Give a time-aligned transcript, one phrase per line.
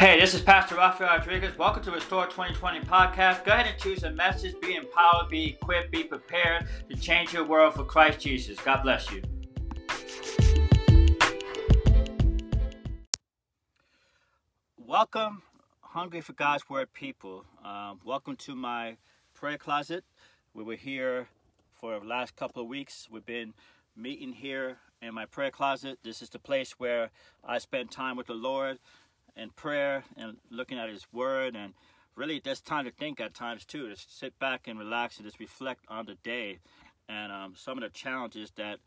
[0.00, 1.58] Hey, this is Pastor Rafael Rodriguez.
[1.58, 3.44] Welcome to Restore 2020 podcast.
[3.44, 4.58] Go ahead and choose a message.
[4.62, 8.58] Be empowered, be equipped, be prepared to change your world for Christ Jesus.
[8.60, 9.20] God bless you.
[14.78, 15.42] Welcome,
[15.82, 17.44] Hungry for God's Word people.
[17.62, 18.96] Um, welcome to my
[19.34, 20.02] prayer closet.
[20.54, 21.28] We were here
[21.78, 23.06] for the last couple of weeks.
[23.10, 23.52] We've been
[23.94, 25.98] meeting here in my prayer closet.
[26.02, 27.10] This is the place where
[27.44, 28.78] I spend time with the Lord
[29.36, 31.56] and prayer and looking at His Word.
[31.56, 31.74] And
[32.16, 35.40] really there's time to think at times too to sit back and relax and just
[35.40, 36.58] reflect on the day
[37.08, 38.78] and um, some of the challenges that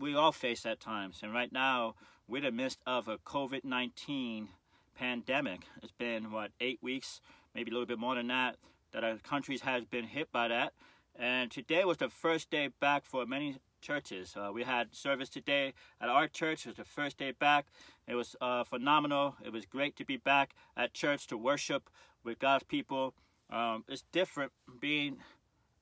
[0.00, 1.20] we all face at times.
[1.22, 1.94] And right now
[2.26, 4.48] we're in the midst of a covid-19
[4.94, 5.62] pandemic.
[5.82, 7.20] It's been what eight weeks
[7.54, 8.56] maybe a little bit more than that
[8.92, 10.72] that our countries has been hit by that.
[11.18, 14.34] And today was the first day back for many churches.
[14.34, 16.64] Uh, we had service today at our church.
[16.64, 17.66] It was the first day back.
[18.08, 19.36] It was uh, phenomenal.
[19.44, 21.90] It was great to be back at church to worship
[22.24, 23.12] with God's people.
[23.50, 25.18] Um, it's different being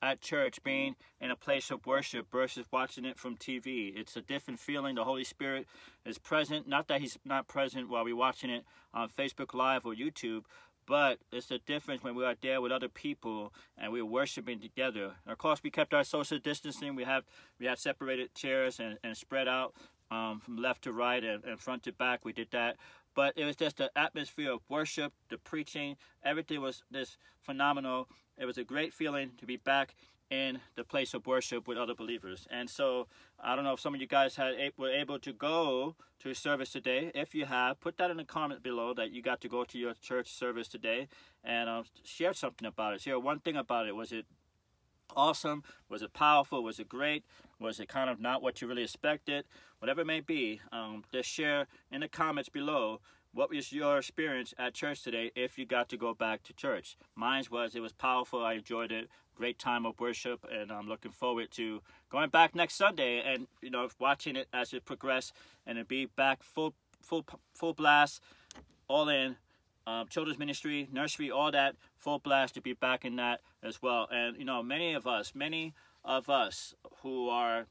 [0.01, 3.95] at church, being in a place of worship versus watching it from TV.
[3.95, 4.95] It's a different feeling.
[4.95, 5.67] The Holy Spirit
[6.05, 6.67] is present.
[6.67, 10.43] Not that He's not present while we're watching it on Facebook Live or YouTube,
[10.91, 15.13] but it's the difference when we are there with other people and we're worshiping together.
[15.25, 16.95] Of course, we kept our social distancing.
[16.95, 17.23] We have
[17.61, 19.73] we had separated chairs and, and spread out
[20.11, 22.25] um, from left to right and, and front to back.
[22.25, 22.75] We did that,
[23.15, 25.95] but it was just the atmosphere of worship, the preaching.
[26.25, 28.09] Everything was just phenomenal.
[28.37, 29.95] It was a great feeling to be back
[30.31, 32.47] in the place of worship with other believers.
[32.49, 33.07] And so
[33.39, 36.71] I don't know if some of you guys had were able to go to service
[36.71, 37.11] today.
[37.13, 39.77] If you have, put that in the comment below that you got to go to
[39.77, 41.09] your church service today
[41.43, 43.01] and um, share something about it.
[43.01, 43.95] Share one thing about it.
[43.95, 44.25] Was it
[45.15, 45.63] awesome?
[45.89, 46.63] Was it powerful?
[46.63, 47.25] Was it great?
[47.59, 49.43] Was it kind of not what you really expected?
[49.79, 53.01] Whatever it may be, um, just share in the comments below
[53.33, 56.97] what was your experience at church today if you got to go back to church?
[57.15, 58.43] Mine was it was powerful.
[58.43, 59.09] I enjoyed it.
[59.35, 63.69] Great time of worship, and I'm looking forward to going back next Sunday and you
[63.69, 65.31] know watching it as it progress
[65.65, 68.21] and it be back full full full blast,
[68.87, 69.37] all in.
[69.87, 74.07] Um, children's ministry, nursery, all that full blast to be back in that as well.
[74.11, 75.73] And you know, many of us, many
[76.05, 77.65] of us who are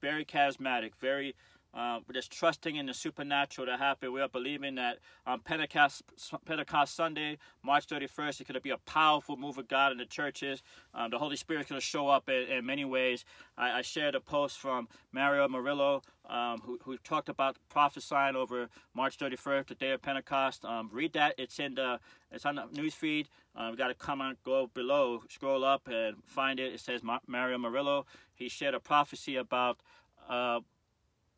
[0.00, 1.34] very charismatic, very
[1.72, 4.12] uh, we're just trusting in the supernatural to happen.
[4.12, 6.02] We are believing that on Pentecost,
[6.44, 10.04] Pentecost Sunday, March 31st, it's going to be a powerful move of God in the
[10.04, 10.62] churches.
[10.94, 13.24] Um, the Holy Spirit is going to show up in, in many ways.
[13.56, 18.68] I, I, shared a post from Mario Murillo, um, who, who, talked about prophesying over
[18.94, 20.64] March 31st, the day of Pentecost.
[20.64, 21.34] Um, read that.
[21.38, 22.00] It's in the
[22.32, 23.28] it's on the news feed.
[23.54, 26.72] Uh, we got to come on, go below, scroll up, and find it.
[26.72, 28.06] It says Mario Murillo.
[28.34, 29.78] He shared a prophecy about.
[30.28, 30.60] Uh,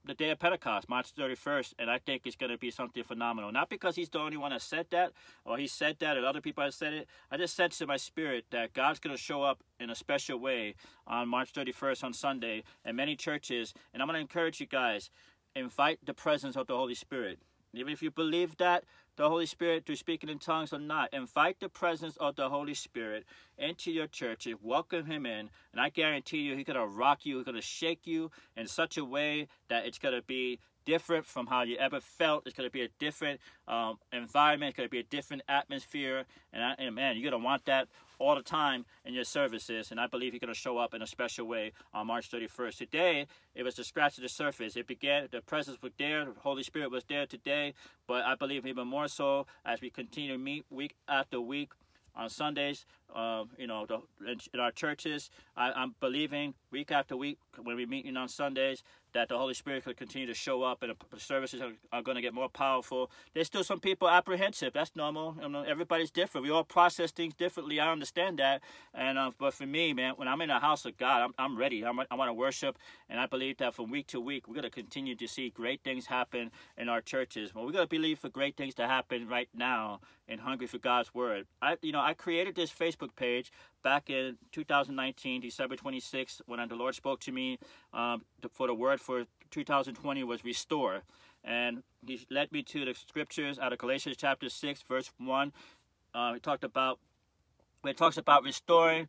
[0.05, 3.53] the day of Pentecost, March 31st, and I think it's going to be something phenomenal.
[3.53, 5.13] Not because he's the only one that said that,
[5.45, 7.09] or he said that, and other people have said it.
[7.31, 10.39] I just sense in my spirit that God's going to show up in a special
[10.39, 10.75] way
[11.07, 13.75] on March 31st on Sunday in many churches.
[13.93, 15.11] And I'm going to encourage you guys,
[15.55, 17.39] invite the presence of the Holy Spirit.
[17.75, 18.85] Even if you believe that,
[19.17, 21.13] the Holy Spirit through speaking in tongues or not.
[21.13, 23.25] Invite the presence of the Holy Spirit
[23.59, 24.47] into your church.
[24.63, 27.37] Welcome Him in, and I guarantee you, He's going to rock you.
[27.37, 31.27] He's going to shake you in such a way that it's going to be different
[31.27, 32.47] from how you ever felt.
[32.47, 34.71] It's going to be a different um, environment.
[34.71, 36.25] It's going to be a different atmosphere.
[36.53, 37.89] And, I, and man, you're going to want that
[38.19, 39.91] all the time in your services.
[39.91, 42.79] And I believe you're going to show up in a special way on March 31st.
[42.79, 44.77] Today, it was to scratch of the surface.
[44.77, 47.75] It began, the presence was there, the Holy Spirit was there today.
[48.07, 51.73] But I believe even more so as we continue to meet week after week
[52.15, 54.01] on Sundays, uh, you know, the,
[54.31, 55.31] in, in, our churches.
[55.57, 58.83] I, am believing week after week when we meet on Sundays
[59.15, 62.17] that the Holy Spirit could continue to show up and the services are, are going
[62.17, 63.11] to get more powerful.
[63.35, 64.73] There's still some people apprehensive.
[64.73, 65.37] That's normal.
[65.41, 66.45] You know, everybody's different.
[66.45, 67.81] We all process things differently.
[67.81, 68.63] I understand that.
[68.95, 71.57] And uh, but for me, man, when I'm in the house of God, I'm, I'm
[71.57, 71.85] ready.
[71.85, 72.79] I'm, I want to worship,
[73.09, 75.83] and I believe that from week to week, we're going to continue to see great
[75.83, 77.55] things happen in our churches.
[77.55, 80.01] Well, we're going to believe for great things to happen right now
[80.33, 81.47] in Hungry for God's Word.
[81.61, 83.53] I, you know, I created this Facebook page
[83.83, 87.59] back in 2019, December 26th, when the Lord spoke to me
[87.93, 91.03] um, for the word for 2020 was restore.
[91.45, 95.53] And he led me to the scriptures out of Galatians chapter 6, verse 1.
[96.15, 96.99] Uh, he talked about,
[97.85, 99.09] it talks about restoring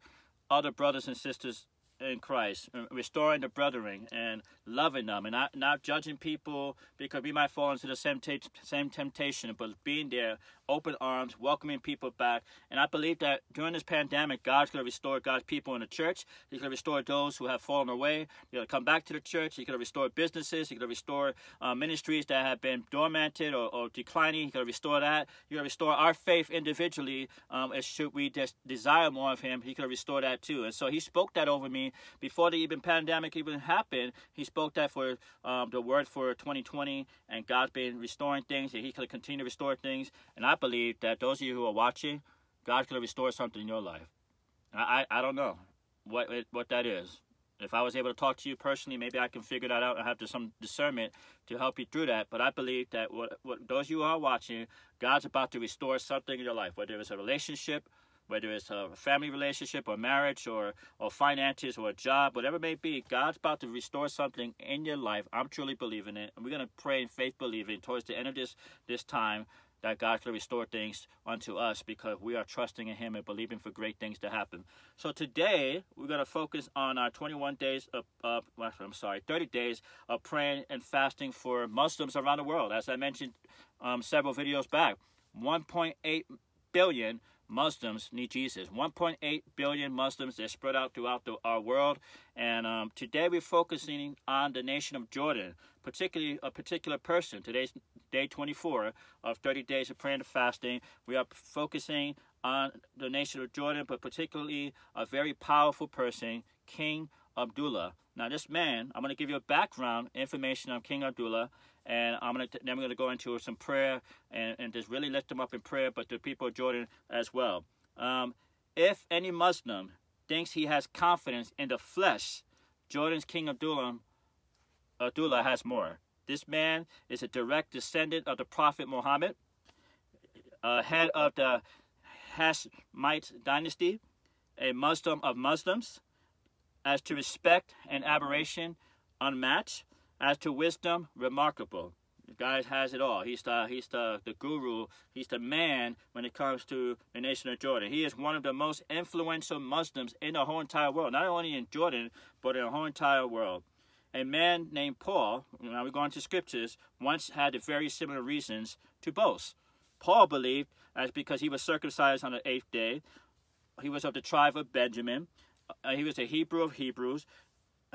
[0.50, 1.68] other brothers and sisters
[2.04, 7.24] in Christ, uh, restoring the brethren and loving them and not, not judging people because
[7.24, 10.38] we might fall into the same, t- same temptation, but being there,
[10.70, 12.44] open arms, welcoming people back.
[12.72, 15.88] And I believe that during this pandemic, God's going to restore God's people in the
[15.88, 16.26] church.
[16.50, 18.20] He's going to restore those who have fallen away.
[18.20, 19.56] He's going to come back to the church.
[19.56, 20.70] He's going to restore businesses.
[20.70, 24.44] He's going to restore uh, ministries that have been dormanted or, or, declining.
[24.44, 25.28] He's going to restore that.
[25.48, 27.30] He's going to restore our faith individually.
[27.50, 30.64] Um, as should we just desire more of Him, going to restore that too.
[30.64, 34.14] And so He spoke that over me before the even pandemic even happened.
[34.32, 38.84] He spoke that for um, the word for 2020, and God's been restoring things, and
[38.84, 40.12] going to continue to restore things.
[40.36, 42.22] And I believe that those of you who are watching,
[42.66, 44.10] God to restore something in your life.
[44.74, 45.58] I, I, I don't know
[46.06, 47.20] what what that is.
[47.60, 49.98] If I was able to talk to you personally, maybe I can figure that out
[49.98, 51.14] and have some discernment
[51.48, 52.28] to help you through that.
[52.30, 54.68] But I believe that what, what those of you who are watching,
[55.00, 57.88] God's about to restore something in your life, whether it's a relationship,
[58.28, 62.62] whether it's a family relationship or marriage or, or finances or a job, whatever it
[62.62, 65.26] may be, God's about to restore something in your life.
[65.34, 66.32] I'm truly believing it.
[66.36, 68.56] And we're going to pray in faith believing towards the end of this,
[68.88, 69.46] this time
[69.84, 73.60] that God can restore things unto us because we are trusting in Him and believing
[73.60, 74.64] for great things to happen.
[74.96, 78.40] So today we're going to focus on our 21 days of, uh,
[78.80, 82.72] I'm sorry, 30 days of praying and fasting for Muslims around the world.
[82.72, 83.34] As I mentioned
[83.82, 84.96] um, several videos back,
[85.40, 86.24] 1.8
[86.72, 87.20] billion
[87.54, 88.68] Muslims need Jesus.
[88.70, 92.00] 1.8 billion Muslims, they're spread out throughout the, our world.
[92.36, 95.54] And um, today we're focusing on the nation of Jordan,
[95.84, 97.44] particularly a particular person.
[97.44, 97.72] Today's
[98.12, 100.82] day 24 of 30 days of prayer and fasting.
[101.06, 107.10] We are focusing on the nation of Jordan, but particularly a very powerful person, King
[107.38, 107.94] Abdullah.
[108.16, 111.50] Now, this man, I'm going to give you a background information on King Abdullah
[111.86, 114.02] and I'm gonna then we're gonna go into some prayer
[114.32, 117.34] and, and just really lift them up in prayer, but the people of Jordan as
[117.34, 117.66] well.
[117.98, 118.36] Um,
[118.76, 119.92] if any Muslim
[120.28, 122.44] thinks he has confidence in the flesh,
[122.90, 123.96] Jordan's King Abdullah
[125.00, 126.00] Abdullah has more.
[126.28, 129.36] This man is a direct descendant of the Prophet Muhammad,
[130.64, 131.62] uh, head of the
[132.38, 134.00] Hashemite dynasty,
[134.58, 136.00] a Muslim of Muslims.
[136.86, 138.76] As to respect and aberration,
[139.22, 139.86] unmatched.
[140.24, 141.92] As to wisdom, remarkable.
[142.26, 143.24] The guy has it all.
[143.24, 144.86] He's the he's the, the guru.
[145.14, 147.92] He's the man when it comes to the nation of Jordan.
[147.92, 151.12] He is one of the most influential Muslims in the whole entire world.
[151.12, 152.10] Not only in Jordan,
[152.42, 153.64] but in the whole entire world.
[154.14, 159.12] A man named Paul, now we go into scriptures, once had very similar reasons to
[159.12, 159.56] boast.
[160.00, 163.02] Paul believed, as because he was circumcised on the eighth day,
[163.82, 165.28] he was of the tribe of Benjamin,
[165.84, 167.26] uh, he was a Hebrew of Hebrews,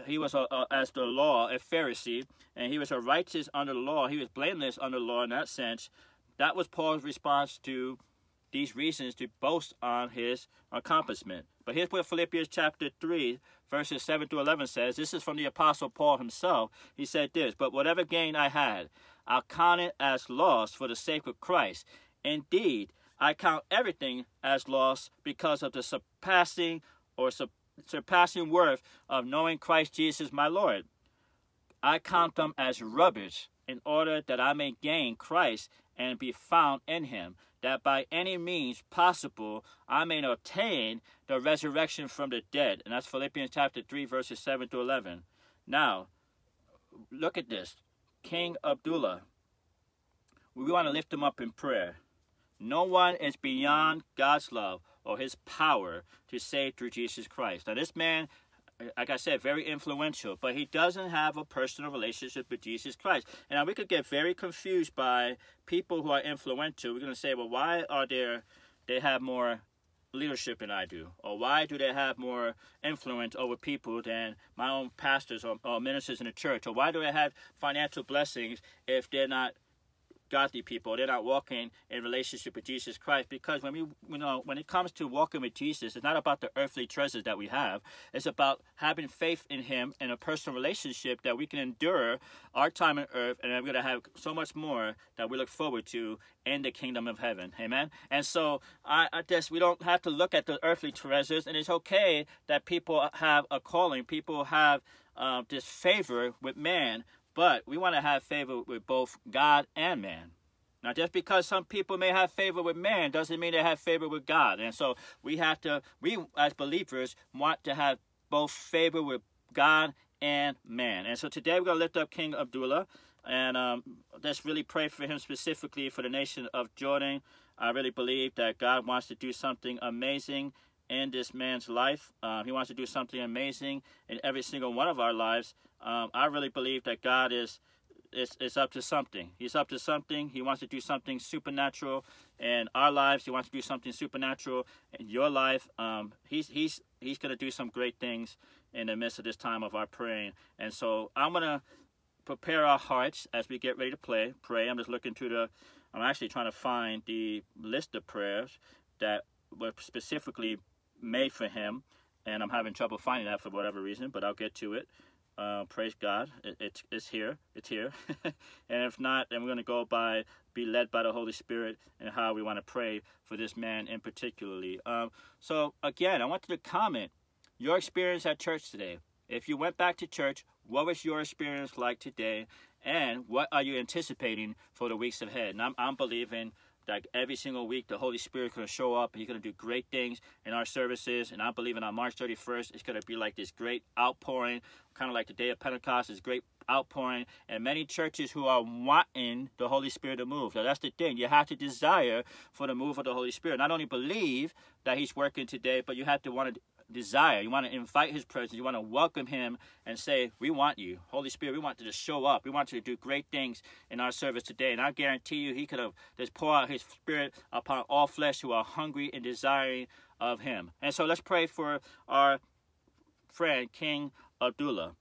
[0.07, 2.25] he was a, a, as the law a Pharisee,
[2.57, 4.09] and he was a righteous under the law.
[4.09, 5.91] He was blameless under the law in that sense.
[6.39, 7.99] That was Paul's response to
[8.53, 11.47] these reasons to boast on his accomplishment.
[11.65, 13.39] But here's what Philippians chapter 3,
[13.71, 14.97] verses 7 to 11 says.
[14.97, 16.71] This is from the Apostle Paul himself.
[16.97, 18.89] He said this, But whatever gain I had,
[19.27, 21.85] I count it as loss for the sake of Christ.
[22.25, 26.83] Indeed, I count everything as loss because of the surpassing
[27.17, 27.53] or surpassing
[27.87, 30.85] surpassing worth of knowing Christ Jesus my Lord.
[31.83, 36.81] I count them as rubbish in order that I may gain Christ and be found
[36.89, 42.83] in him, that by any means possible I may obtain the resurrection from the dead.
[42.85, 45.23] And that's Philippians chapter 3, verses 7 to 11.
[45.67, 46.07] Now,
[47.11, 47.77] look at this.
[48.23, 49.23] King Abdullah.
[50.55, 51.97] We want to lift him up in prayer.
[52.59, 57.67] No one is beyond God's love or his power to save through Jesus Christ.
[57.67, 58.29] Now, this man,
[58.97, 63.27] like I said, very influential, but he doesn't have a personal relationship with Jesus Christ.
[63.51, 66.93] And we could get very confused by people who are influential.
[66.95, 68.45] We're going to say, well, why are there,
[68.87, 69.61] they have more
[70.13, 71.09] leadership than I do?
[71.19, 75.81] Or why do they have more influence over people than my own pastors or, or
[75.81, 76.67] ministers in the church?
[76.67, 79.53] Or why do they have financial blessings if they're not
[80.29, 80.97] godly people.
[80.97, 84.67] They're not walking in relationship with Jesus Christ because when we, you know, when it
[84.67, 87.81] comes to walking with Jesus, it's not about the earthly treasures that we have.
[88.13, 92.19] It's about having faith in Him and a personal relationship that we can endure
[92.55, 95.49] our time on earth, and we're going to have so much more that we look
[95.49, 97.53] forward to in the kingdom of heaven.
[97.61, 97.91] Amen.
[98.11, 101.57] And so I, I guess we don't have to look at the earthly treasures, and
[101.57, 104.05] it's okay that people have a calling.
[104.05, 104.81] People have
[105.17, 107.05] uh, this favor with man,
[107.39, 110.33] but we want to have favor with both God and man.
[110.83, 114.09] Now, just because some people may have favor with man doesn't mean they have favor
[114.09, 114.59] with God.
[114.59, 119.21] And so we have to, we as believers want to have both favor with
[119.53, 121.07] God and man.
[121.07, 122.89] And so today we're going to lift up King Abdullah
[123.25, 123.85] and um,
[124.21, 127.23] let's really pray for him specifically for the nation of Jordan.
[127.57, 130.55] I really believe that God wants to do something amazing
[130.91, 132.11] in this man's life.
[132.21, 135.55] Uh, he wants to do something amazing in every single one of our lives.
[135.81, 137.61] Um, I really believe that God is
[138.13, 139.31] it's, it's up to something.
[139.39, 140.31] He's up to something.
[140.31, 142.05] He wants to do something supernatural
[142.39, 143.25] in our lives.
[143.25, 144.67] He wants to do something supernatural
[144.99, 145.69] in your life.
[145.79, 148.37] Um, he's he's he's going to do some great things
[148.73, 150.33] in the midst of this time of our praying.
[150.59, 151.63] And so I'm going to
[152.25, 154.35] prepare our hearts as we get ready to play.
[154.43, 154.69] Pray.
[154.69, 155.49] I'm just looking to the.
[155.95, 158.59] I'm actually trying to find the list of prayers
[159.01, 159.23] that
[159.59, 160.59] were specifically
[161.01, 161.83] made for him,
[162.27, 164.11] and I'm having trouble finding that for whatever reason.
[164.11, 164.89] But I'll get to it.
[165.39, 166.31] Uh, praise God.
[166.43, 167.39] It, it's, it's here.
[167.55, 167.93] It's here.
[168.25, 168.35] and
[168.69, 172.11] if not, then we're going to go by, be led by the Holy Spirit and
[172.11, 174.81] how we want to pray for this man in particularly.
[174.85, 177.13] Um, so again, I want you to comment
[177.57, 178.99] your experience at church today.
[179.29, 182.47] If you went back to church, what was your experience like today?
[182.85, 185.51] And what are you anticipating for the weeks ahead?
[185.51, 186.53] And I'm, I'm believing
[186.89, 189.15] that every single week the Holy Spirit going to show up.
[189.15, 191.31] He's going to do great things in our services.
[191.31, 194.63] And i'm believing on March 31st, it's going to be like this great outpouring,
[194.95, 197.27] kind of like the day of Pentecost, this great outpouring.
[197.49, 200.55] And many churches who are wanting the Holy Spirit to move.
[200.55, 201.19] So that's the thing.
[201.19, 203.59] You have to desire for the move of the Holy Spirit.
[203.59, 204.55] Not only believe
[204.85, 207.41] that He's working today, but you have to want to desire.
[207.41, 208.55] You want to invite his presence.
[208.55, 210.99] You want to welcome him and say, We want you.
[211.09, 212.45] Holy Spirit, we want you to show up.
[212.45, 214.73] We want you to do great things in our service today.
[214.73, 218.41] And I guarantee you, he could have just pour out his spirit upon all flesh
[218.41, 219.87] who are hungry and desiring
[220.21, 220.71] of him.
[220.83, 222.39] And so let's pray for our
[223.33, 224.95] friend, King Abdullah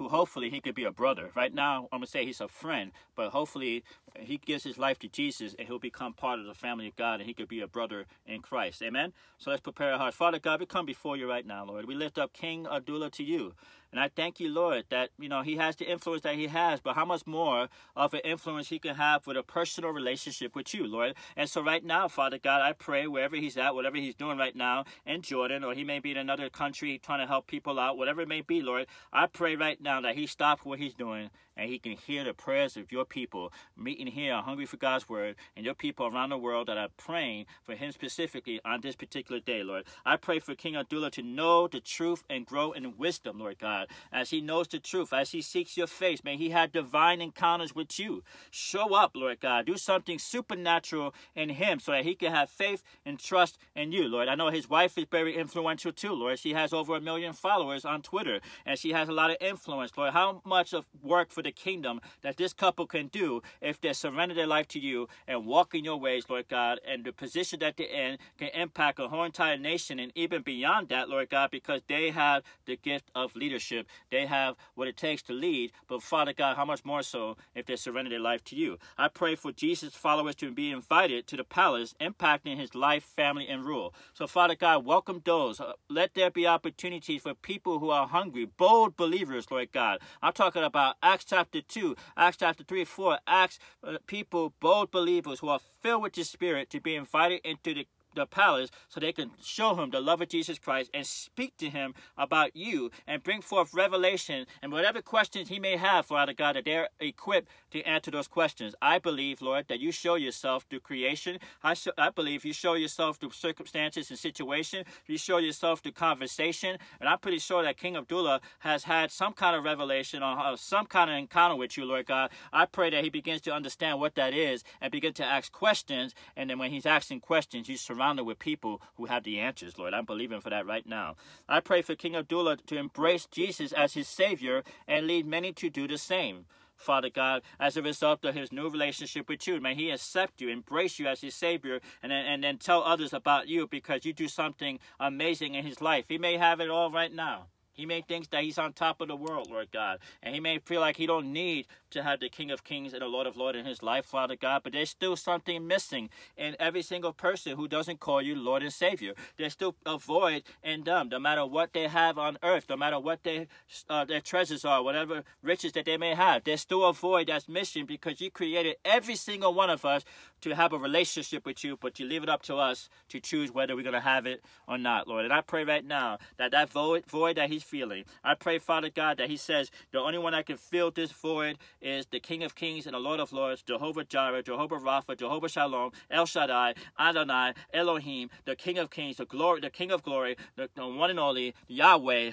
[0.00, 1.30] who hopefully he could be a brother.
[1.34, 3.84] Right now, I'm going to say he's a friend, but hopefully
[4.18, 7.20] he gives his life to Jesus and he'll become part of the family of God
[7.20, 8.82] and he could be a brother in Christ.
[8.82, 9.12] Amen?
[9.36, 10.16] So let's prepare our hearts.
[10.16, 11.84] Father God, we come before you right now, Lord.
[11.84, 13.52] We lift up King Abdullah to you.
[13.92, 16.80] And I thank you, Lord, that, you know, he has the influence that he has,
[16.80, 20.72] but how much more of an influence he can have with a personal relationship with
[20.72, 21.14] you, Lord.
[21.36, 24.54] And so right now, Father God, I pray wherever he's at, whatever he's doing right
[24.54, 27.98] now in Jordan, or he may be in another country trying to help people out,
[27.98, 31.30] whatever it may be, Lord, I pray right now that he stops what he's doing
[31.56, 35.36] and he can hear the prayers of your people meeting here, hungry for God's word,
[35.54, 39.40] and your people around the world that are praying for him specifically on this particular
[39.40, 39.84] day, Lord.
[40.06, 43.79] I pray for King Abdullah to know the truth and grow in wisdom, Lord God,
[44.10, 46.24] as he knows the truth, as he seeks your face.
[46.24, 48.22] May he have divine encounters with you.
[48.50, 49.66] Show up, Lord God.
[49.66, 54.08] Do something supernatural in him so that he can have faith and trust in you,
[54.08, 54.28] Lord.
[54.28, 56.38] I know his wife is very influential too, Lord.
[56.38, 59.92] She has over a million followers on Twitter, and she has a lot of influence,
[59.94, 60.14] Lord.
[60.14, 63.92] How much of work for the the kingdom that this couple can do if they
[63.92, 67.58] surrender their life to you and walk in your ways, Lord God, and the position
[67.58, 71.50] that they're in can impact a whole entire nation and even beyond that, Lord God,
[71.50, 73.69] because they have the gift of leadership.
[74.10, 77.66] They have what it takes to lead, but Father God, how much more so if
[77.66, 78.78] they surrender their life to you?
[78.96, 83.48] I pray for Jesus' followers to be invited to the palace, impacting his life, family,
[83.48, 83.94] and rule.
[84.14, 85.60] So, Father God, welcome those.
[85.60, 90.00] Uh, let there be opportunities for people who are hungry, bold believers, Lord God.
[90.22, 94.90] I'm talking about Acts chapter chapter 2, Acts chapter 3, 4, Acts uh, people, bold
[94.90, 99.00] believers who are filled with the Spirit to be invited into the the palace so
[99.00, 102.90] they can show him the love of Jesus Christ and speak to him about you
[103.06, 107.48] and bring forth revelation and whatever questions he may have, Father God, that they're equipped
[107.70, 108.74] to answer those questions.
[108.82, 111.38] I believe, Lord, that you show yourself through creation.
[111.62, 114.84] I, sh- I believe you show yourself through circumstances and situation.
[115.06, 116.78] You show yourself through conversation.
[116.98, 120.86] And I'm pretty sure that King Abdullah has had some kind of revelation or some
[120.86, 122.30] kind of encounter with you, Lord God.
[122.52, 126.14] I pray that he begins to understand what that is and begin to ask questions.
[126.36, 129.76] And then when he's asking questions, you surround surrounded with people who have the answers,
[129.76, 129.92] Lord.
[129.92, 131.16] I'm believing for that right now.
[131.46, 135.68] I pray for King Abdullah to embrace Jesus as his Savior and lead many to
[135.68, 136.46] do the same.
[136.76, 139.60] Father God, as a result of his new relationship with you.
[139.60, 143.48] May he accept you, embrace you as his Savior, and and then tell others about
[143.48, 146.06] you because you do something amazing in his life.
[146.08, 147.48] He may have it all right now.
[147.80, 150.00] He may think that he's on top of the world, Lord God.
[150.22, 153.00] And he may feel like he don't need to have the King of Kings and
[153.00, 154.60] the Lord of Lords in his life, Father God.
[154.62, 158.70] But there's still something missing in every single person who doesn't call you Lord and
[158.70, 159.14] Savior.
[159.38, 163.00] There's still a void in them, no matter what they have on earth, no matter
[163.00, 163.48] what they,
[163.88, 166.44] uh, their treasures are, whatever riches that they may have.
[166.44, 170.04] There's still a void that's missing because you created every single one of us
[170.42, 173.52] to have a relationship with you, but you leave it up to us to choose
[173.52, 175.24] whether we're going to have it or not, Lord.
[175.24, 178.04] And I pray right now that that void, void that he's feeling.
[178.24, 181.56] I pray, Father God, that He says the only one that can fill this void
[181.80, 185.48] is the King of Kings and the Lord of Lords, Jehovah Jireh, Jehovah Rapha, Jehovah
[185.48, 190.36] Shalom, El Shaddai, Adonai, Elohim, the King of Kings, the glory, the King of Glory,
[190.56, 192.32] the, the one and only Yahweh.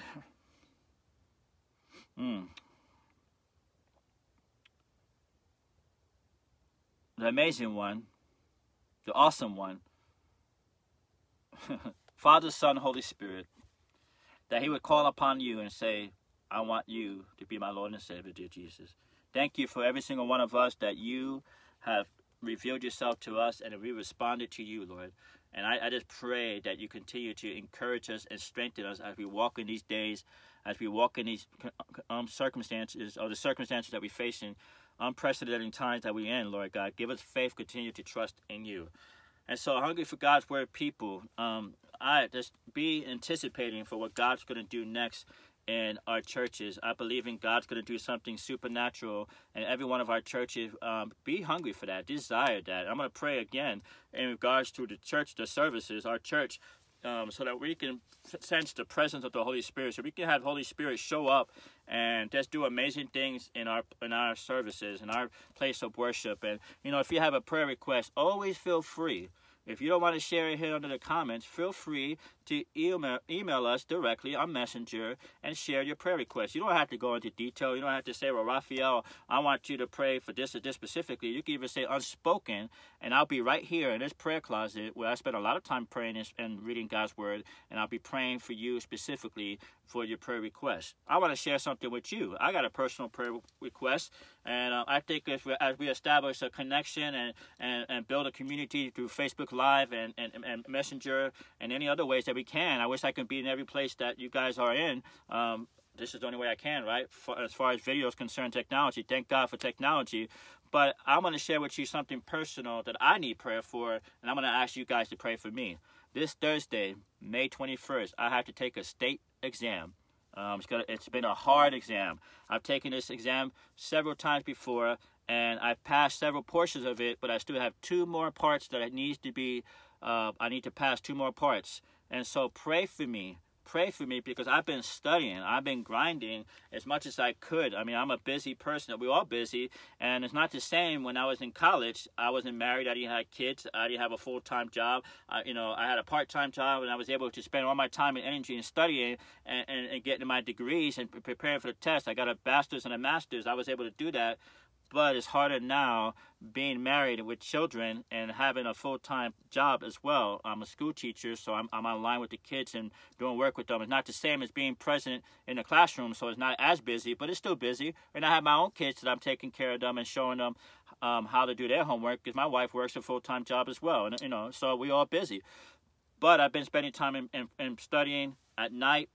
[2.18, 2.48] Mm.
[7.16, 8.04] The amazing one,
[9.06, 9.80] the awesome one,
[12.16, 13.46] Father, Son, Holy Spirit,
[14.50, 16.12] that He would call upon you and say,
[16.50, 18.94] I want you to be my Lord and Savior, dear Jesus.
[19.34, 21.42] Thank you for every single one of us that you
[21.80, 22.06] have
[22.42, 25.12] revealed yourself to us and we responded to you, Lord.
[25.52, 29.16] And I, I, just pray that you continue to encourage us and strengthen us as
[29.16, 30.24] we walk in these days,
[30.66, 31.46] as we walk in these
[32.10, 34.56] um, circumstances or the circumstances that we face in
[35.00, 36.96] unprecedented times that we're in, Lord God.
[36.96, 38.88] Give us faith, continue to trust in you.
[39.48, 44.44] And so, hungry for God's word, people, um, I just be anticipating for what God's
[44.44, 45.26] going to do next
[45.66, 46.78] in our churches.
[46.82, 50.72] I believe in God's going to do something supernatural, in every one of our churches
[50.82, 52.88] um, be hungry for that, desire that.
[52.88, 56.60] I'm going to pray again in regards to the church, the services, our church.
[57.04, 58.00] Um, so that we can
[58.40, 61.48] sense the presence of the Holy Spirit, so we can have Holy Spirit show up
[61.88, 66.44] and just do amazing things in our in our services, in our place of worship.
[66.44, 69.30] And you know, if you have a prayer request, always feel free
[69.68, 72.16] if you don't want to share it here under the comments, feel free
[72.48, 76.54] to email, email us directly on Messenger and share your prayer requests.
[76.54, 77.74] You don't have to go into detail.
[77.74, 80.60] You don't have to say, well, Rafael, I want you to pray for this or
[80.60, 81.28] this specifically.
[81.28, 82.68] You can even say unspoken,
[83.00, 85.62] and I'll be right here in this prayer closet where I spend a lot of
[85.62, 90.18] time praying and reading God's word, and I'll be praying for you specifically for your
[90.18, 90.94] prayer request.
[91.06, 92.36] I want to share something with you.
[92.40, 94.12] I got a personal prayer request,
[94.44, 98.26] and uh, I think if we, as we establish a connection and, and, and build
[98.26, 102.44] a community through Facebook Live and, and, and Messenger and any other ways that we
[102.44, 105.02] can, I wish I could be in every place that you guys are in.
[105.28, 105.66] Um,
[105.98, 107.10] this is the only way I can, right?
[107.10, 109.02] For, as far as video is concerned, technology.
[109.02, 110.28] Thank God for technology.
[110.70, 114.30] But I'm going to share with you something personal that I need prayer for, and
[114.30, 115.78] I'm going to ask you guys to pray for me.
[116.14, 119.94] This Thursday, May 21st, I have to take a state exam.
[120.34, 122.20] Um, it's, gonna, it's been a hard exam.
[122.48, 124.96] I've taken this exam several times before,
[125.28, 128.80] and I've passed several portions of it, but I still have two more parts that
[128.80, 129.64] it needs to be.
[130.00, 133.38] Uh, I need to pass two more parts, and so pray for me
[133.68, 135.38] pray for me because I've been studying.
[135.38, 137.74] I've been grinding as much as I could.
[137.74, 138.94] I mean, I'm a busy person.
[138.98, 139.70] We're all busy.
[140.00, 142.08] And it's not the same when I was in college.
[142.16, 142.88] I wasn't married.
[142.88, 143.66] I didn't have kids.
[143.74, 145.04] I didn't have a full time job.
[145.28, 147.66] I, you know, I had a part time job and I was able to spend
[147.66, 151.60] all my time and energy in studying and, and, and getting my degrees and preparing
[151.60, 152.08] for the test.
[152.08, 153.46] I got a bachelor's and a master's.
[153.46, 154.38] I was able to do that
[154.90, 156.14] but it's harder now
[156.52, 160.40] being married with children and having a full-time job as well.
[160.44, 163.66] I'm a school teacher, so I'm, I'm online with the kids and doing work with
[163.66, 163.82] them.
[163.82, 167.14] It's not the same as being present in the classroom, so it's not as busy,
[167.14, 167.94] but it's still busy.
[168.14, 170.54] And I have my own kids that I'm taking care of them and showing them
[171.02, 174.06] um, how to do their homework because my wife works a full-time job as well,
[174.06, 175.42] and you know, so we all busy.
[176.20, 179.08] But I've been spending time in, in, in studying at night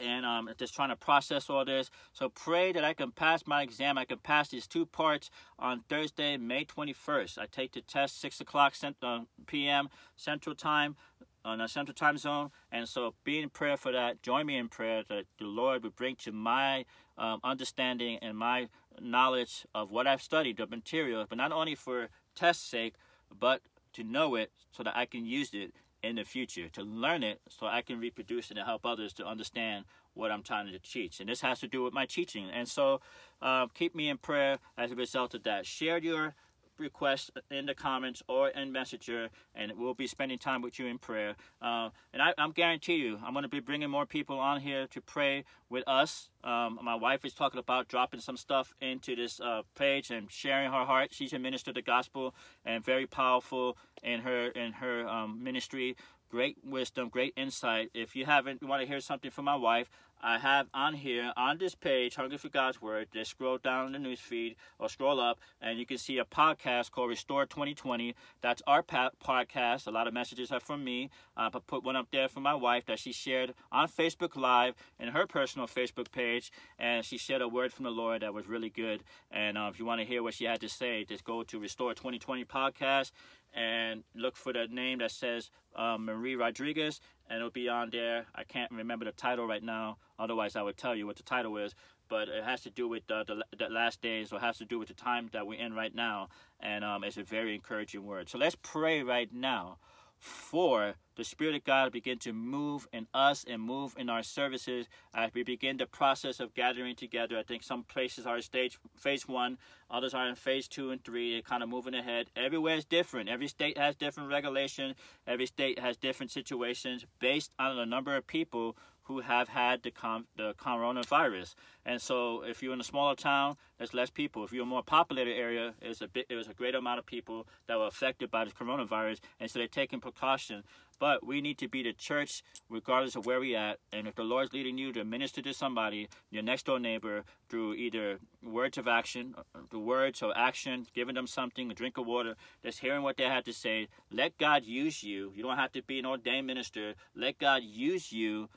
[0.00, 1.90] and um, just trying to process all this.
[2.12, 3.98] So pray that I can pass my exam.
[3.98, 7.38] I can pass these two parts on Thursday, May 21st.
[7.38, 9.88] I take the test 6 o'clock uh, p.m.
[10.16, 10.96] Central Time
[11.44, 12.50] on a Central Time Zone.
[12.70, 14.22] And so be in prayer for that.
[14.22, 16.84] Join me in prayer that the Lord would bring to my
[17.18, 18.68] um, understanding and my
[19.00, 22.94] knowledge of what I've studied, the material, but not only for test sake,
[23.38, 23.60] but
[23.92, 27.40] to know it so that I can use it in the future to learn it
[27.48, 29.84] so I can reproduce it and help others to understand
[30.14, 31.20] what I'm trying to teach.
[31.20, 32.48] And this has to do with my teaching.
[32.50, 33.00] And so
[33.42, 35.66] uh, keep me in prayer as a result of that.
[35.66, 36.34] Share your
[36.80, 40.98] request in the comments or in Messenger, and we'll be spending time with you in
[40.98, 41.36] prayer.
[41.62, 44.86] Uh, and I, am guarantee you, I'm going to be bringing more people on here
[44.88, 46.30] to pray with us.
[46.42, 50.70] Um, my wife is talking about dropping some stuff into this uh, page and sharing
[50.72, 51.10] her heart.
[51.12, 55.96] She's a minister of the gospel and very powerful in her in her um, ministry
[56.30, 57.90] great wisdom, great insight.
[57.92, 59.90] If you haven't, you want to hear something from my wife,
[60.22, 63.98] I have on here, on this page, Hungry for God's Word, just scroll down the
[63.98, 68.14] newsfeed or scroll up, and you can see a podcast called Restore 2020.
[68.42, 69.86] That's our podcast.
[69.86, 71.08] A lot of messages are from me.
[71.36, 75.08] Uh, put one up there for my wife that she shared on Facebook Live in
[75.08, 78.70] her personal Facebook page, and she shared a word from the Lord that was really
[78.70, 79.02] good.
[79.30, 81.58] And uh, if you want to hear what she had to say, just go to
[81.58, 83.12] Restore 2020 podcast
[83.54, 88.26] and look for the name that says um, Marie Rodriguez, and it'll be on there.
[88.34, 91.56] I can't remember the title right now, otherwise I would tell you what the title
[91.56, 91.74] is.
[92.08, 94.78] But it has to do with uh, the, the last days, or has to do
[94.78, 98.28] with the time that we're in right now, and um, it's a very encouraging word.
[98.28, 99.78] So let's pray right now
[100.20, 104.86] for the Spirit of God begin to move in us and move in our services
[105.14, 107.38] as we begin the process of gathering together.
[107.38, 109.58] I think some places are in stage phase one,
[109.90, 111.32] others are in phase two and three.
[111.32, 112.30] They're kind of moving ahead.
[112.36, 113.28] Everywhere is different.
[113.28, 114.94] Every state has different regulation.
[115.26, 118.76] Every state has different situations based on the number of people
[119.10, 121.56] who have had the, com- the coronavirus.
[121.84, 124.44] And so, if you're in a smaller town, there's less people.
[124.44, 127.48] If you're a more populated area, there's a bit, there's a greater amount of people
[127.66, 130.62] that were affected by the coronavirus, and so they're taking precaution.
[131.00, 133.78] But we need to be the church regardless of where we at.
[133.90, 137.72] And if the Lord's leading you to minister to somebody, your next door neighbor, through
[137.74, 142.06] either words of action, uh, the words or action, giving them something, a drink of
[142.06, 145.32] water, just hearing what they had to say, let God use you.
[145.34, 146.94] You don't have to be an ordained minister.
[147.16, 148.50] Let God use you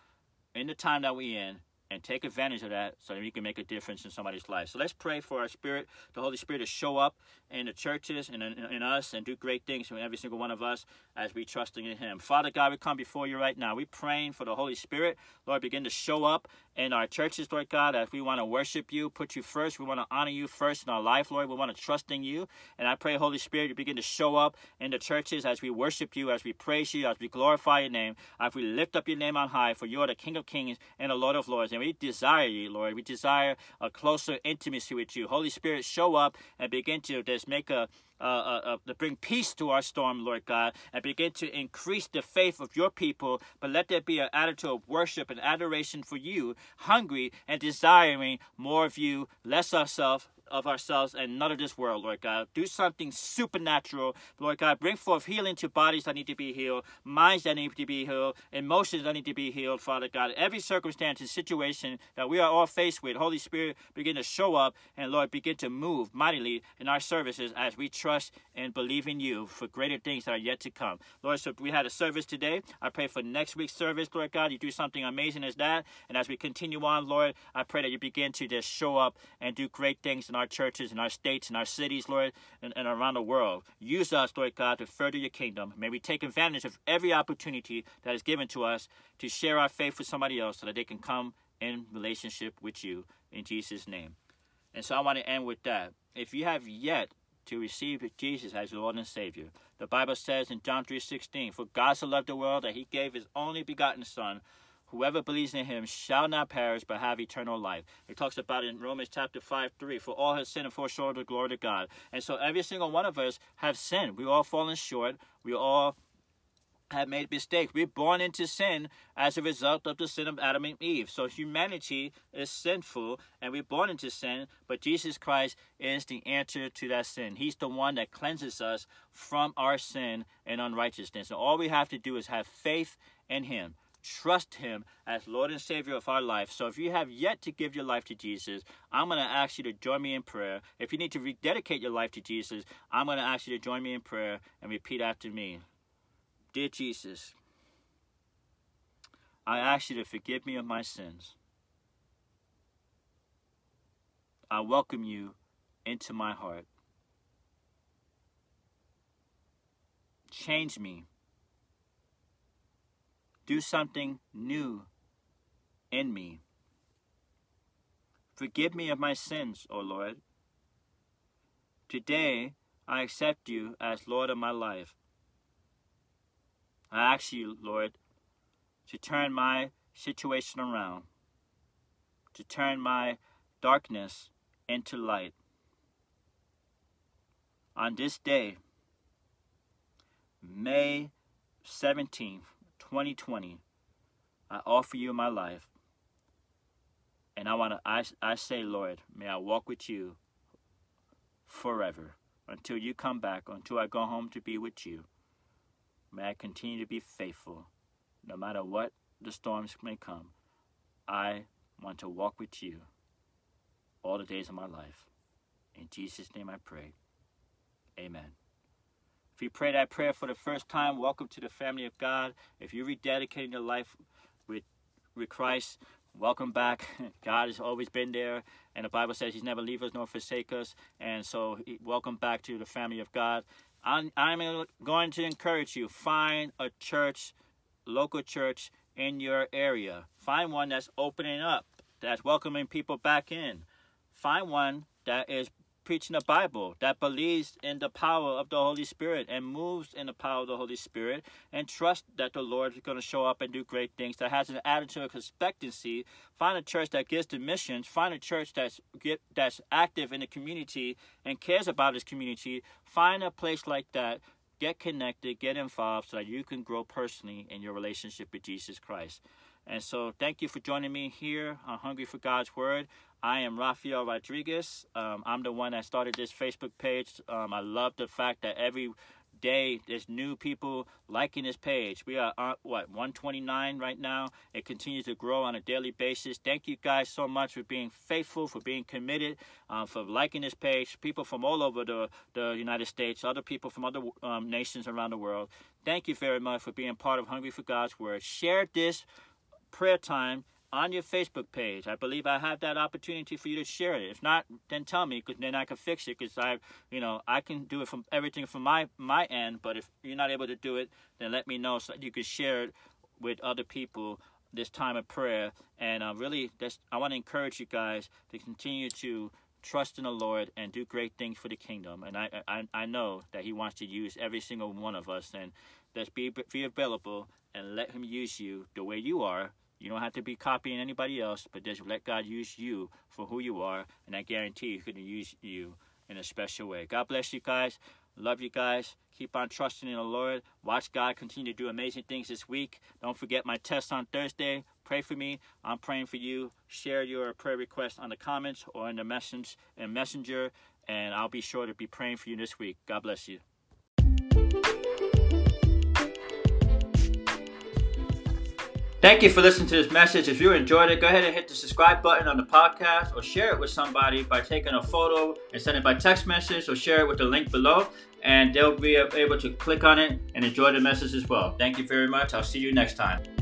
[0.56, 1.58] in the time that we're in
[1.92, 4.70] and take advantage of that so that we can make a difference in somebody's life.
[4.70, 7.16] So let's pray for our spirit, the Holy Spirit to show up
[7.54, 10.52] in the churches and in, in, us and do great things in every single one
[10.52, 10.86] of us
[11.16, 12.20] as we trusting in Him.
[12.20, 13.76] Father God, we come before you right now.
[13.76, 15.18] We praying for the Holy Spirit.
[15.46, 18.92] Lord, begin to show up in our churches, Lord God, as we want to worship
[18.92, 19.80] you, put you first.
[19.80, 21.48] We want to honor you first in our life, Lord.
[21.48, 22.48] We want to trust in you.
[22.80, 25.70] And I pray, Holy Spirit, you begin to show up in the churches as we
[25.70, 29.08] worship you, as we praise you, as we glorify your name, as we lift up
[29.08, 31.48] your name on high, for you are the King of kings and the Lord of
[31.48, 31.72] lords.
[31.72, 32.96] And we desire you, Lord.
[32.96, 35.28] We desire a closer intimacy with you.
[35.28, 37.88] Holy Spirit, show up and begin to just make a
[38.22, 42.22] uh, uh, to bring peace to our storm, Lord God, and begin to increase the
[42.22, 43.42] faith of your people.
[43.60, 48.40] But let there be an attitude of worship and adoration for you, hungry and desiring
[48.56, 52.48] more of you, less self, of ourselves and none of this world, Lord God.
[52.54, 54.80] Do something supernatural, Lord God.
[54.80, 58.06] Bring forth healing to bodies that need to be healed, minds that need to be
[58.06, 60.32] healed, emotions that need to be healed, Father God.
[60.38, 64.56] Every circumstance and situation that we are all faced with, Holy Spirit, begin to show
[64.56, 69.08] up and, Lord, begin to move mightily in our services as we trust and believe
[69.08, 71.00] in you for greater things that are yet to come.
[71.22, 72.62] Lord, so we had a service today.
[72.82, 74.52] I pray for next week's service, Lord God.
[74.52, 75.86] You do something amazing as that.
[76.10, 79.18] And as we continue on, Lord, I pray that you begin to just show up
[79.40, 82.74] and do great things in our churches, in our states, in our cities, Lord, and,
[82.76, 83.64] and around the world.
[83.80, 85.74] Use us, Lord God, to further your kingdom.
[85.78, 88.88] May we take advantage of every opportunity that is given to us
[89.20, 92.84] to share our faith with somebody else so that they can come in relationship with
[92.84, 94.16] you in Jesus' name.
[94.74, 95.94] And so I want to end with that.
[96.16, 97.12] If you have yet
[97.46, 101.66] to receive Jesus as your Lord and Savior, the Bible says in John 3:16, "For
[101.66, 104.42] God so loved the world that He gave His only begotten Son,
[104.94, 107.84] Whoever believes in him shall not perish but have eternal life.
[108.08, 111.18] It talks about in Romans chapter 5, 3, for all have sinned and fall short
[111.18, 111.88] of the glory of God.
[112.12, 114.18] And so every single one of us have sinned.
[114.18, 115.16] We all fallen short.
[115.44, 115.96] We all
[116.92, 117.74] have made mistakes.
[117.74, 121.10] We're born into sin as a result of the sin of Adam and Eve.
[121.10, 126.70] So humanity is sinful and we're born into sin, but Jesus Christ is the answer
[126.70, 127.38] to that sin.
[127.38, 131.32] He's the one that cleanses us from our sin and unrighteousness.
[131.32, 132.96] And all we have to do is have faith
[133.28, 136.52] in Him trust Him as Lord and Savior of our life.
[136.52, 139.58] So if you have yet to give your life to Jesus, I'm going to ask
[139.58, 140.62] you to join me in prayer.
[140.78, 143.64] If you need to rededicate your life to Jesus, I'm going to ask you to
[143.64, 145.60] join me in prayer and repeat after me.
[146.52, 147.34] Dear Jesus,
[149.48, 151.36] I ask you to forgive me of my sins.
[154.52, 155.32] I welcome you
[155.86, 156.66] into my heart.
[160.30, 161.06] Change me
[163.46, 164.84] do something new
[165.92, 166.42] in me.
[168.36, 170.18] Forgive me of my sins, O Lord.
[171.88, 172.54] Today,
[172.88, 174.96] I accept you as Lord of my life.
[176.92, 177.94] I ask you, Lord,
[178.90, 181.04] to turn my situation around,
[182.34, 183.18] to turn my
[183.62, 184.30] darkness
[184.68, 185.34] into light.
[187.76, 188.58] On this day,
[190.42, 191.12] May
[191.66, 192.53] 17th,
[192.94, 193.58] 2020,
[194.52, 195.66] I offer you my life.
[197.36, 200.16] And I want to, I, I say, Lord, may I walk with you
[201.48, 202.12] forever
[202.48, 205.06] until you come back, until I go home to be with you.
[206.14, 207.66] May I continue to be faithful
[208.24, 210.28] no matter what the storms may come.
[211.08, 211.46] I
[211.82, 212.82] want to walk with you
[214.04, 215.08] all the days of my life.
[215.74, 216.94] In Jesus' name I pray.
[218.00, 218.43] Amen.
[219.36, 222.36] If you pray that prayer for the first time, welcome to the family of God.
[222.60, 223.98] If you're rededicating your life
[224.48, 224.62] with,
[225.16, 225.80] with Christ,
[226.18, 226.88] welcome back.
[227.26, 228.44] God has always been there,
[228.76, 230.76] and the Bible says He's never leave us nor forsake us.
[231.00, 233.44] And so, welcome back to the family of God.
[233.84, 237.34] I'm, I'm going to encourage you find a church,
[237.88, 240.06] local church in your area.
[240.20, 241.66] Find one that's opening up,
[242.02, 243.64] that's welcoming people back in.
[244.14, 245.50] Find one that is
[245.84, 250.08] preaching the Bible, that believes in the power of the Holy Spirit and moves in
[250.08, 253.26] the power of the Holy Spirit and trust that the Lord is going to show
[253.26, 256.06] up and do great things, that has an attitude of expectancy.
[256.38, 257.88] Find a church that gives to missions.
[257.88, 262.64] Find a church that's get, that's active in the community and cares about its community.
[262.84, 264.20] Find a place like that.
[264.60, 268.80] Get connected, get involved so that you can grow personally in your relationship with Jesus
[268.80, 269.22] Christ.
[269.66, 272.88] And so, thank you for joining me here on Hungry for God's Word.
[273.22, 274.86] I am Rafael Rodriguez.
[274.94, 277.22] Um, I'm the one that started this Facebook page.
[277.30, 278.90] Um, I love the fact that every
[279.44, 282.06] day there's new people liking this page.
[282.06, 284.30] We are uh, what 129 right now.
[284.54, 286.38] It continues to grow on a daily basis.
[286.38, 289.38] Thank you guys so much for being faithful, for being committed,
[289.70, 290.98] uh, for liking this page.
[291.02, 295.12] People from all over the, the United States, other people from other um, nations around
[295.12, 295.50] the world.
[295.86, 298.24] Thank you very much for being part of Hungry for God's Word.
[298.24, 299.06] Share this
[299.74, 301.88] prayer time on your Facebook page.
[301.88, 304.10] I believe I have that opportunity for you to share it.
[304.10, 306.18] If not, then tell me, because then I can fix it.
[306.18, 306.60] Because I,
[306.90, 309.62] you know, I can do it from everything from my my end.
[309.62, 312.12] But if you're not able to do it, then let me know so that you
[312.12, 312.74] can share it
[313.20, 314.20] with other people
[314.52, 315.52] this time of prayer.
[315.80, 319.32] And uh, really, that's, I want to encourage you guys to continue to
[319.62, 322.04] trust in the Lord and do great things for the kingdom.
[322.04, 325.32] And I, I, I know that He wants to use every single one of us.
[325.40, 325.52] And
[325.96, 329.52] let's be, be available and let Him use you the way you are
[329.84, 333.26] you don't have to be copying anybody else, but just let God use you for
[333.26, 335.74] who you are, and I guarantee He's going to use you
[336.08, 336.86] in a special way.
[336.86, 337.80] God bless you guys.
[338.16, 338.96] Love you guys.
[339.18, 340.42] Keep on trusting in the Lord.
[340.64, 342.80] Watch God continue to do amazing things this week.
[343.02, 344.64] Don't forget my test on Thursday.
[344.86, 345.40] Pray for me.
[345.66, 346.54] I'm praying for you.
[346.68, 350.52] Share your prayer request on the comments or in the message and messenger,
[350.88, 352.78] and I'll be sure to be praying for you this week.
[352.88, 353.40] God bless you.
[359.04, 360.30] Thank you for listening to this message.
[360.30, 363.22] If you enjoyed it, go ahead and hit the subscribe button on the podcast or
[363.22, 366.76] share it with somebody by taking a photo and send it by text message or
[366.78, 367.90] share it with the link below.
[368.24, 371.54] And they'll be able to click on it and enjoy the message as well.
[371.60, 372.34] Thank you very much.
[372.34, 373.33] I'll see you next time.